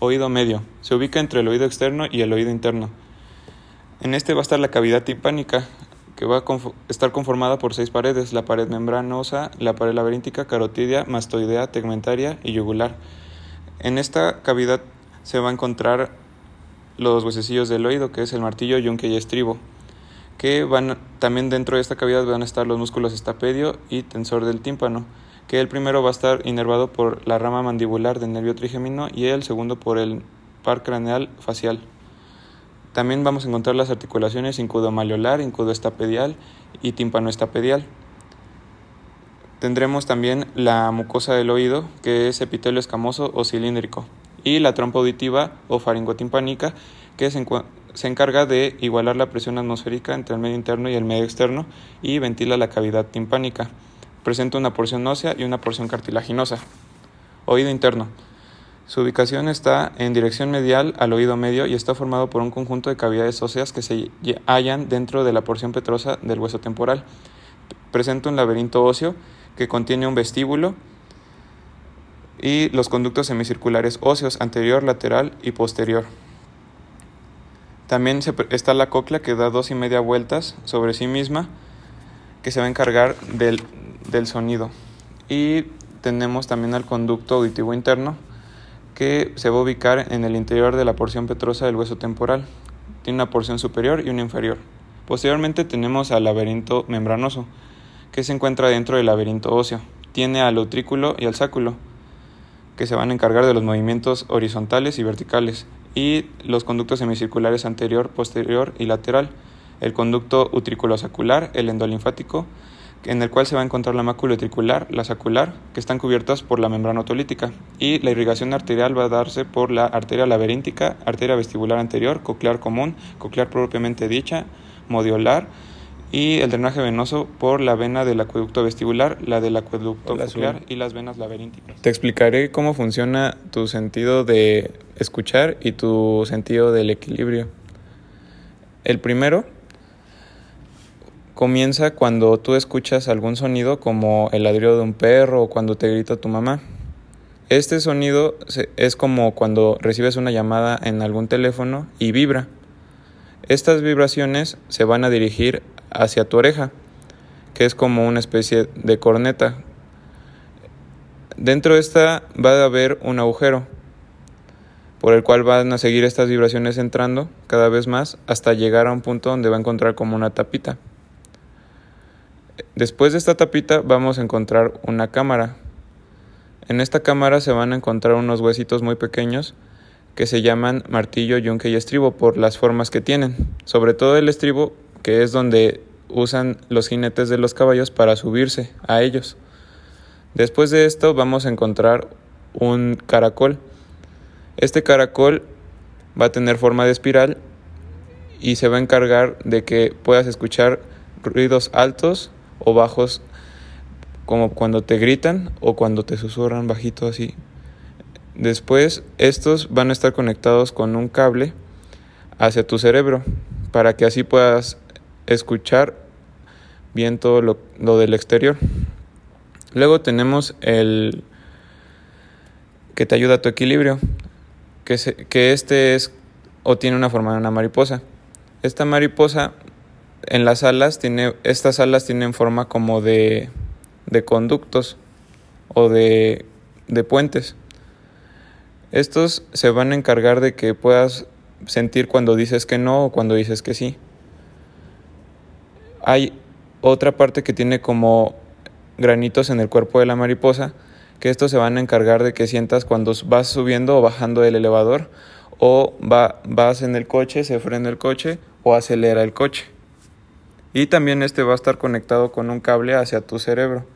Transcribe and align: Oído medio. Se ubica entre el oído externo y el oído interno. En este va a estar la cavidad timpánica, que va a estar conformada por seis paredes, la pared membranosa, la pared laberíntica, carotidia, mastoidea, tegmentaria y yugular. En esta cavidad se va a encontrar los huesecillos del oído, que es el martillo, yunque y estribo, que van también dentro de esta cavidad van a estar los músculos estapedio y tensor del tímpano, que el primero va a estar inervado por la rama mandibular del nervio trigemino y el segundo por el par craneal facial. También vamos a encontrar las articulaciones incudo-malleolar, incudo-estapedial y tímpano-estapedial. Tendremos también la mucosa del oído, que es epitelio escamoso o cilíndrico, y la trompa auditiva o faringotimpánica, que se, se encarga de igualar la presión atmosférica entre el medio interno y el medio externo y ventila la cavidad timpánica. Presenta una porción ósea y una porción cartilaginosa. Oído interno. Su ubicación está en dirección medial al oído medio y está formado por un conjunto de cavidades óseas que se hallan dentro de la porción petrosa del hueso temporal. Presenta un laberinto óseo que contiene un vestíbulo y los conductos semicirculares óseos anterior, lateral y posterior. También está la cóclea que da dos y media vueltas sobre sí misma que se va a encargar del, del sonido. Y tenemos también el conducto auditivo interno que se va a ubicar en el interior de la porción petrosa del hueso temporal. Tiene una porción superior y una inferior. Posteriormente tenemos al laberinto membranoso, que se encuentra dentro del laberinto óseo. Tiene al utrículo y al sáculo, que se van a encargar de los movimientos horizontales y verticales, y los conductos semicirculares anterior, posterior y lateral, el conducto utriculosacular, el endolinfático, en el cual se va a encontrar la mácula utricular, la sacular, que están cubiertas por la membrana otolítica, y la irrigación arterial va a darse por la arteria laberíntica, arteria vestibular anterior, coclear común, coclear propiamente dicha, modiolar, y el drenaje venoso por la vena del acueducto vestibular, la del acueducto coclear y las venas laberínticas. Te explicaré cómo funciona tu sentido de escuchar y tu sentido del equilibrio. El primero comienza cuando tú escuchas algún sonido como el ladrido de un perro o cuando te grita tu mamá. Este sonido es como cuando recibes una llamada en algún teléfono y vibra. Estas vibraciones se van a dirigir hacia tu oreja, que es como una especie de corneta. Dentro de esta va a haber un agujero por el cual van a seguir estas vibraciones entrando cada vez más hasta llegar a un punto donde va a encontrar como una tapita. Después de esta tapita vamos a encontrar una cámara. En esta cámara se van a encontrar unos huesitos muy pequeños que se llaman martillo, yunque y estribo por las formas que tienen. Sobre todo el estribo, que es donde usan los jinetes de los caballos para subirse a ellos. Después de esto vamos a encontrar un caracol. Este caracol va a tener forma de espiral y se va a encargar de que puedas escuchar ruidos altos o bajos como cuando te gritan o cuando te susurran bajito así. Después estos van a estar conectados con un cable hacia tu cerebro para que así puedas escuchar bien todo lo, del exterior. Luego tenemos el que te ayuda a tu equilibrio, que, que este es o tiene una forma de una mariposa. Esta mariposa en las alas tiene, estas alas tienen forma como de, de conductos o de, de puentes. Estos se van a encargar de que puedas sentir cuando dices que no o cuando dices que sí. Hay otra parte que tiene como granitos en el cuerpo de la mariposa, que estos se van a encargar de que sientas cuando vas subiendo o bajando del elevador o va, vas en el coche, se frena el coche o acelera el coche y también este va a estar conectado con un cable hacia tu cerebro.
Oído 0.00 0.28
medio. 0.28 0.62
Se 0.80 0.94
ubica 0.94 1.20
entre 1.20 1.40
el 1.40 1.48
oído 1.48 1.64
externo 1.64 2.06
y 2.10 2.22
el 2.22 2.32
oído 2.32 2.50
interno. 2.50 2.90
En 4.00 4.12
este 4.14 4.34
va 4.34 4.40
a 4.40 4.42
estar 4.42 4.58
la 4.58 4.68
cavidad 4.68 5.04
timpánica, 5.04 5.66
que 6.16 6.26
va 6.26 6.38
a 6.38 6.44
estar 6.88 7.12
conformada 7.12 7.58
por 7.58 7.74
seis 7.74 7.90
paredes, 7.90 8.32
la 8.32 8.44
pared 8.44 8.68
membranosa, 8.68 9.52
la 9.58 9.74
pared 9.74 9.94
laberíntica, 9.94 10.46
carotidia, 10.46 11.04
mastoidea, 11.06 11.68
tegmentaria 11.68 12.38
y 12.42 12.52
yugular. 12.52 12.96
En 13.78 13.98
esta 13.98 14.42
cavidad 14.42 14.80
se 15.22 15.38
va 15.38 15.50
a 15.50 15.52
encontrar 15.52 16.10
los 16.98 17.24
huesecillos 17.24 17.68
del 17.68 17.86
oído, 17.86 18.10
que 18.10 18.22
es 18.22 18.32
el 18.32 18.40
martillo, 18.40 18.78
yunque 18.78 19.06
y 19.06 19.16
estribo, 19.16 19.58
que 20.38 20.64
van 20.64 20.98
también 21.20 21.50
dentro 21.50 21.76
de 21.76 21.82
esta 21.82 21.96
cavidad 21.96 22.24
van 22.26 22.42
a 22.42 22.44
estar 22.44 22.66
los 22.66 22.78
músculos 22.78 23.12
estapedio 23.12 23.76
y 23.90 24.02
tensor 24.02 24.44
del 24.44 24.60
tímpano, 24.60 25.04
que 25.48 25.60
el 25.60 25.68
primero 25.68 26.02
va 26.02 26.08
a 26.08 26.12
estar 26.12 26.46
inervado 26.46 26.92
por 26.92 27.26
la 27.26 27.38
rama 27.38 27.62
mandibular 27.62 28.18
del 28.18 28.32
nervio 28.32 28.54
trigemino 28.54 29.08
y 29.12 29.26
el 29.26 29.42
segundo 29.42 29.76
por 29.76 29.98
el 29.98 30.22
par 30.62 30.82
craneal 30.82 31.28
facial. 31.40 31.80
También 32.92 33.24
vamos 33.24 33.44
a 33.44 33.48
encontrar 33.48 33.74
las 33.74 33.90
articulaciones 33.90 34.58
incudo-malleolar, 34.58 35.40
incudo-estapedial 35.40 36.36
y 36.80 36.92
tímpano-estapedial. 36.92 37.84
Tendremos 39.58 40.06
también 40.06 40.46
la 40.54 40.90
mucosa 40.92 41.34
del 41.34 41.50
oído, 41.50 41.84
que 42.02 42.28
es 42.28 42.40
epitelio 42.40 42.78
escamoso 42.78 43.32
o 43.34 43.44
cilíndrico, 43.44 44.04
y 44.44 44.58
la 44.60 44.74
trompa 44.74 45.00
auditiva 45.00 45.52
o 45.68 45.78
faringotimpánica, 45.78 46.74
que 47.16 47.30
se, 47.30 47.44
se 47.94 48.08
encarga 48.08 48.46
de 48.46 48.76
igualar 48.80 49.16
la 49.16 49.30
presión 49.30 49.58
atmosférica 49.58 50.14
entre 50.14 50.34
el 50.36 50.40
medio 50.40 50.54
interno 50.54 50.88
y 50.88 50.94
el 50.94 51.04
medio 51.04 51.24
externo 51.24 51.66
y 52.02 52.18
ventila 52.18 52.56
la 52.56 52.68
cavidad 52.68 53.06
timpánica. 53.06 53.70
Presenta 54.24 54.56
una 54.56 54.72
porción 54.72 55.06
ósea 55.06 55.34
y 55.36 55.44
una 55.44 55.60
porción 55.60 55.86
cartilaginosa. 55.86 56.56
Oído 57.44 57.68
interno. 57.68 58.08
Su 58.86 59.02
ubicación 59.02 59.48
está 59.48 59.92
en 59.98 60.14
dirección 60.14 60.50
medial 60.50 60.94
al 60.98 61.12
oído 61.12 61.36
medio 61.36 61.66
y 61.66 61.74
está 61.74 61.94
formado 61.94 62.30
por 62.30 62.40
un 62.40 62.50
conjunto 62.50 62.88
de 62.88 62.96
cavidades 62.96 63.42
óseas 63.42 63.74
que 63.74 63.82
se 63.82 64.10
hallan 64.46 64.88
dentro 64.88 65.24
de 65.24 65.34
la 65.34 65.42
porción 65.42 65.72
petrosa 65.72 66.18
del 66.22 66.38
hueso 66.38 66.58
temporal. 66.58 67.04
Presenta 67.92 68.30
un 68.30 68.36
laberinto 68.36 68.82
óseo 68.82 69.14
que 69.56 69.68
contiene 69.68 70.06
un 70.06 70.14
vestíbulo 70.14 70.74
y 72.40 72.70
los 72.70 72.88
conductos 72.88 73.26
semicirculares 73.26 73.98
óseos 74.00 74.40
anterior, 74.40 74.84
lateral 74.84 75.32
y 75.42 75.52
posterior. 75.52 76.06
También 77.88 78.20
está 78.48 78.72
la 78.72 78.88
cóclea 78.88 79.20
que 79.20 79.34
da 79.34 79.50
dos 79.50 79.70
y 79.70 79.74
media 79.74 80.00
vueltas 80.00 80.56
sobre 80.64 80.94
sí 80.94 81.06
misma 81.06 81.48
que 82.42 82.50
se 82.50 82.60
va 82.60 82.66
a 82.66 82.68
encargar 82.68 83.16
del, 83.20 83.62
del 84.10 84.26
sonido. 84.26 84.70
Y 85.28 85.62
tenemos 86.00 86.46
también 86.46 86.74
el 86.74 86.84
conducto 86.84 87.36
auditivo 87.36 87.74
interno 87.74 88.16
que 88.94 89.32
se 89.36 89.50
va 89.50 89.58
a 89.58 89.62
ubicar 89.62 90.12
en 90.12 90.24
el 90.24 90.36
interior 90.36 90.76
de 90.76 90.84
la 90.84 90.94
porción 90.94 91.26
petrosa 91.26 91.66
del 91.66 91.76
hueso 91.76 91.96
temporal. 91.96 92.46
Tiene 93.02 93.16
una 93.16 93.30
porción 93.30 93.58
superior 93.58 94.06
y 94.06 94.10
una 94.10 94.22
inferior. 94.22 94.58
Posteriormente 95.06 95.64
tenemos 95.64 96.12
al 96.12 96.24
laberinto 96.24 96.84
membranoso, 96.88 97.46
que 98.12 98.22
se 98.22 98.32
encuentra 98.32 98.68
dentro 98.68 98.96
del 98.96 99.06
laberinto 99.06 99.54
óseo. 99.54 99.80
Tiene 100.12 100.40
al 100.40 100.58
utrículo 100.58 101.16
y 101.18 101.26
al 101.26 101.34
sáculo, 101.34 101.74
que 102.76 102.86
se 102.86 102.94
van 102.94 103.10
a 103.10 103.14
encargar 103.14 103.44
de 103.46 103.54
los 103.54 103.62
movimientos 103.62 104.26
horizontales 104.28 104.98
y 104.98 105.02
verticales, 105.02 105.66
y 105.94 106.26
los 106.44 106.64
conductos 106.64 107.00
semicirculares 107.00 107.64
anterior, 107.64 108.08
posterior 108.08 108.72
y 108.78 108.86
lateral, 108.86 109.30
el 109.80 109.92
conducto 109.92 110.48
utriculosacular, 110.52 111.50
el 111.54 111.68
endolinfático, 111.68 112.46
en 113.06 113.22
el 113.22 113.30
cual 113.30 113.46
se 113.46 113.54
va 113.54 113.62
a 113.62 113.64
encontrar 113.64 113.94
la 113.94 114.02
mácula 114.02 114.34
utricular, 114.34 114.86
la 114.90 115.04
sacular, 115.04 115.54
que 115.72 115.80
están 115.80 115.98
cubiertas 115.98 116.42
por 116.42 116.58
la 116.58 116.68
membrana 116.68 117.00
otolítica, 117.00 117.52
y 117.78 117.98
la 118.00 118.10
irrigación 118.10 118.54
arterial 118.54 118.96
va 118.96 119.04
a 119.04 119.08
darse 119.08 119.44
por 119.44 119.70
la 119.70 119.86
arteria 119.86 120.26
laberíntica, 120.26 120.96
arteria 121.06 121.36
vestibular 121.36 121.78
anterior, 121.78 122.22
coclear 122.22 122.60
común, 122.60 122.96
coclear 123.18 123.50
propiamente 123.50 124.08
dicha, 124.08 124.46
modiolar, 124.88 125.46
y 126.12 126.38
el 126.38 126.50
drenaje 126.50 126.80
venoso 126.80 127.26
por 127.38 127.60
la 127.60 127.74
vena 127.74 128.04
del 128.04 128.20
acueducto 128.20 128.62
vestibular, 128.62 129.18
la 129.26 129.40
del 129.40 129.56
acueducto 129.56 130.16
coclear 130.16 130.62
y 130.68 130.76
las 130.76 130.92
venas 130.92 131.18
laberínticas. 131.18 131.82
Te 131.82 131.88
explicaré 131.88 132.52
cómo 132.52 132.72
funciona 132.72 133.36
tu 133.50 133.66
sentido 133.66 134.24
de 134.24 134.70
escuchar 134.96 135.56
y 135.60 135.72
tu 135.72 136.22
sentido 136.26 136.70
del 136.70 136.90
equilibrio. 136.90 137.48
El 138.84 139.00
primero 139.00 139.44
comienza 141.34 141.90
cuando 141.90 142.38
tú 142.38 142.54
escuchas 142.54 143.08
algún 143.08 143.34
sonido 143.36 143.80
como 143.80 144.30
el 144.32 144.44
ladrido 144.44 144.76
de 144.76 144.82
un 144.82 144.94
perro 144.94 145.42
o 145.42 145.50
cuando 145.50 145.76
te 145.76 145.90
grita 145.90 146.16
tu 146.16 146.28
mamá. 146.28 146.60
Este 147.48 147.80
sonido 147.80 148.36
es 148.76 148.96
como 148.96 149.34
cuando 149.34 149.76
recibes 149.80 150.16
una 150.16 150.30
llamada 150.30 150.78
en 150.82 151.02
algún 151.02 151.28
teléfono 151.28 151.88
y 151.98 152.12
vibra. 152.12 152.46
Estas 153.48 153.82
vibraciones 153.82 154.56
se 154.68 154.84
van 154.84 155.04
a 155.04 155.10
dirigir 155.10 155.62
hacia 155.90 156.24
tu 156.24 156.38
oreja, 156.38 156.70
que 157.52 157.64
es 157.64 157.74
como 157.74 158.06
una 158.06 158.20
especie 158.20 158.68
de 158.76 158.98
corneta. 158.98 159.56
Dentro 161.36 161.74
de 161.74 161.80
esta 161.80 162.22
va 162.42 162.62
a 162.62 162.64
haber 162.64 162.98
un 163.02 163.18
agujero 163.18 163.66
por 165.00 165.12
el 165.12 165.24
cual 165.24 165.42
van 165.42 165.72
a 165.72 165.78
seguir 165.78 166.04
estas 166.04 166.28
vibraciones 166.28 166.78
entrando 166.78 167.28
cada 167.48 167.68
vez 167.68 167.88
más 167.88 168.16
hasta 168.26 168.54
llegar 168.54 168.86
a 168.86 168.92
un 168.92 169.02
punto 169.02 169.30
donde 169.30 169.50
va 169.50 169.56
a 169.56 169.60
encontrar 169.60 169.94
como 169.96 170.16
una 170.16 170.30
tapita. 170.30 170.78
Después 172.76 173.12
de 173.12 173.18
esta 173.18 173.36
tapita 173.36 173.80
vamos 173.80 174.18
a 174.18 174.22
encontrar 174.22 174.74
una 174.86 175.10
cámara. 175.10 175.56
En 176.68 176.80
esta 176.80 177.00
cámara 177.00 177.40
se 177.40 177.50
van 177.50 177.72
a 177.72 177.76
encontrar 177.76 178.14
unos 178.14 178.40
huesitos 178.40 178.80
muy 178.80 178.94
pequeños 178.94 179.54
que 180.14 180.26
se 180.26 180.40
llaman 180.40 180.84
martillo, 180.88 181.38
yunque 181.38 181.68
y 181.68 181.74
estribo 181.74 182.12
por 182.12 182.36
las 182.36 182.56
formas 182.56 182.90
que 182.90 183.00
tienen. 183.00 183.48
Sobre 183.64 183.94
todo 183.94 184.16
el 184.16 184.28
estribo, 184.28 184.72
que 185.02 185.22
es 185.22 185.32
donde 185.32 185.80
usan 186.08 186.58
los 186.68 186.88
jinetes 186.88 187.28
de 187.28 187.38
los 187.38 187.54
caballos 187.54 187.90
para 187.90 188.14
subirse 188.14 188.70
a 188.86 189.02
ellos. 189.02 189.36
Después 190.34 190.70
de 190.70 190.84
esto 190.84 191.12
vamos 191.12 191.46
a 191.46 191.48
encontrar 191.48 192.08
un 192.52 192.96
caracol. 193.06 193.58
Este 194.56 194.84
caracol 194.84 195.42
va 196.20 196.26
a 196.26 196.32
tener 196.32 196.56
forma 196.58 196.84
de 196.84 196.92
espiral 196.92 197.38
y 198.40 198.56
se 198.56 198.68
va 198.68 198.76
a 198.76 198.80
encargar 198.80 199.38
de 199.44 199.64
que 199.64 199.92
puedas 200.02 200.28
escuchar 200.28 200.80
ruidos 201.24 201.70
altos 201.72 202.30
o 202.64 202.74
bajos 202.74 203.22
como 204.26 204.50
cuando 204.50 204.82
te 204.82 204.98
gritan 204.98 205.50
o 205.60 205.76
cuando 205.76 206.04
te 206.04 206.16
susurran 206.16 206.66
bajito 206.66 207.06
así. 207.06 207.34
Después 208.34 209.04
estos 209.18 209.72
van 209.72 209.90
a 209.90 209.92
estar 209.92 210.12
conectados 210.12 210.72
con 210.72 210.96
un 210.96 211.08
cable 211.08 211.52
hacia 212.38 212.66
tu 212.66 212.78
cerebro 212.78 213.22
para 213.70 213.96
que 213.96 214.04
así 214.04 214.22
puedas 214.24 214.78
escuchar 215.26 215.94
bien 216.94 217.18
todo 217.18 217.42
lo, 217.42 217.98
del 217.98 218.14
exterior. 218.14 218.56
Luego 219.72 220.00
tenemos 220.00 220.54
el 220.60 221.22
que 222.94 223.06
te 223.06 223.14
ayuda 223.14 223.34
a 223.34 223.42
tu 223.42 223.48
equilibrio, 223.48 223.98
que, 224.84 224.96
que 225.28 225.52
este 225.52 225.94
es 225.94 226.12
o 226.62 226.78
tiene 226.78 226.96
una 226.96 227.10
forma 227.10 227.32
de 227.32 227.38
una 227.38 227.50
mariposa. 227.50 228.02
Esta 228.62 228.84
mariposa 228.84 229.52
en 230.28 230.44
las 230.44 230.62
alas 230.62 230.98
tiene, 230.98 231.34
estas 231.44 231.80
alas 231.80 232.06
tienen 232.06 232.34
forma 232.34 232.68
como 232.68 233.00
de, 233.00 233.50
de 234.06 234.24
conductos 234.24 234.96
o 235.68 235.88
de, 235.88 236.44
de 236.88 237.04
puentes. 237.04 237.56
Estos 238.92 239.44
se 239.52 239.70
van 239.70 239.92
a 239.92 239.94
encargar 239.94 240.40
de 240.40 240.54
que 240.54 240.74
puedas 240.74 241.26
sentir 241.66 242.08
cuando 242.08 242.36
dices 242.36 242.66
que 242.66 242.78
no 242.78 243.06
o 243.06 243.12
cuando 243.12 243.34
dices 243.34 243.62
que 243.62 243.74
sí. 243.74 243.96
Hay 246.04 246.38
otra 246.80 247.16
parte 247.16 247.42
que 247.42 247.52
tiene 247.52 247.80
como 247.80 248.34
granitos 248.98 249.50
en 249.50 249.58
el 249.60 249.68
cuerpo 249.68 250.00
de 250.00 250.06
la 250.06 250.16
mariposa, 250.16 250.74
que 251.18 251.30
estos 251.30 251.50
se 251.50 251.56
van 251.56 251.76
a 251.76 251.80
encargar 251.80 252.22
de 252.22 252.34
que 252.34 252.46
sientas 252.46 252.84
cuando 252.84 253.12
vas 253.26 253.48
subiendo 253.48 253.98
o 253.98 254.02
bajando 254.02 254.42
del 254.42 254.56
elevador 254.56 255.10
o 255.58 255.94
va, 256.00 256.42
vas 256.46 256.82
en 256.82 256.94
el 256.94 257.06
coche, 257.06 257.44
se 257.44 257.58
frena 257.58 257.88
el 257.88 257.98
coche 257.98 258.38
o 258.62 258.74
acelera 258.74 259.22
el 259.22 259.32
coche 259.32 259.73
y 260.74 260.88
también 260.88 261.22
este 261.22 261.44
va 261.44 261.52
a 261.52 261.54
estar 261.54 261.78
conectado 261.78 262.32
con 262.32 262.50
un 262.50 262.60
cable 262.60 262.94
hacia 262.94 263.22
tu 263.22 263.38
cerebro. 263.38 263.86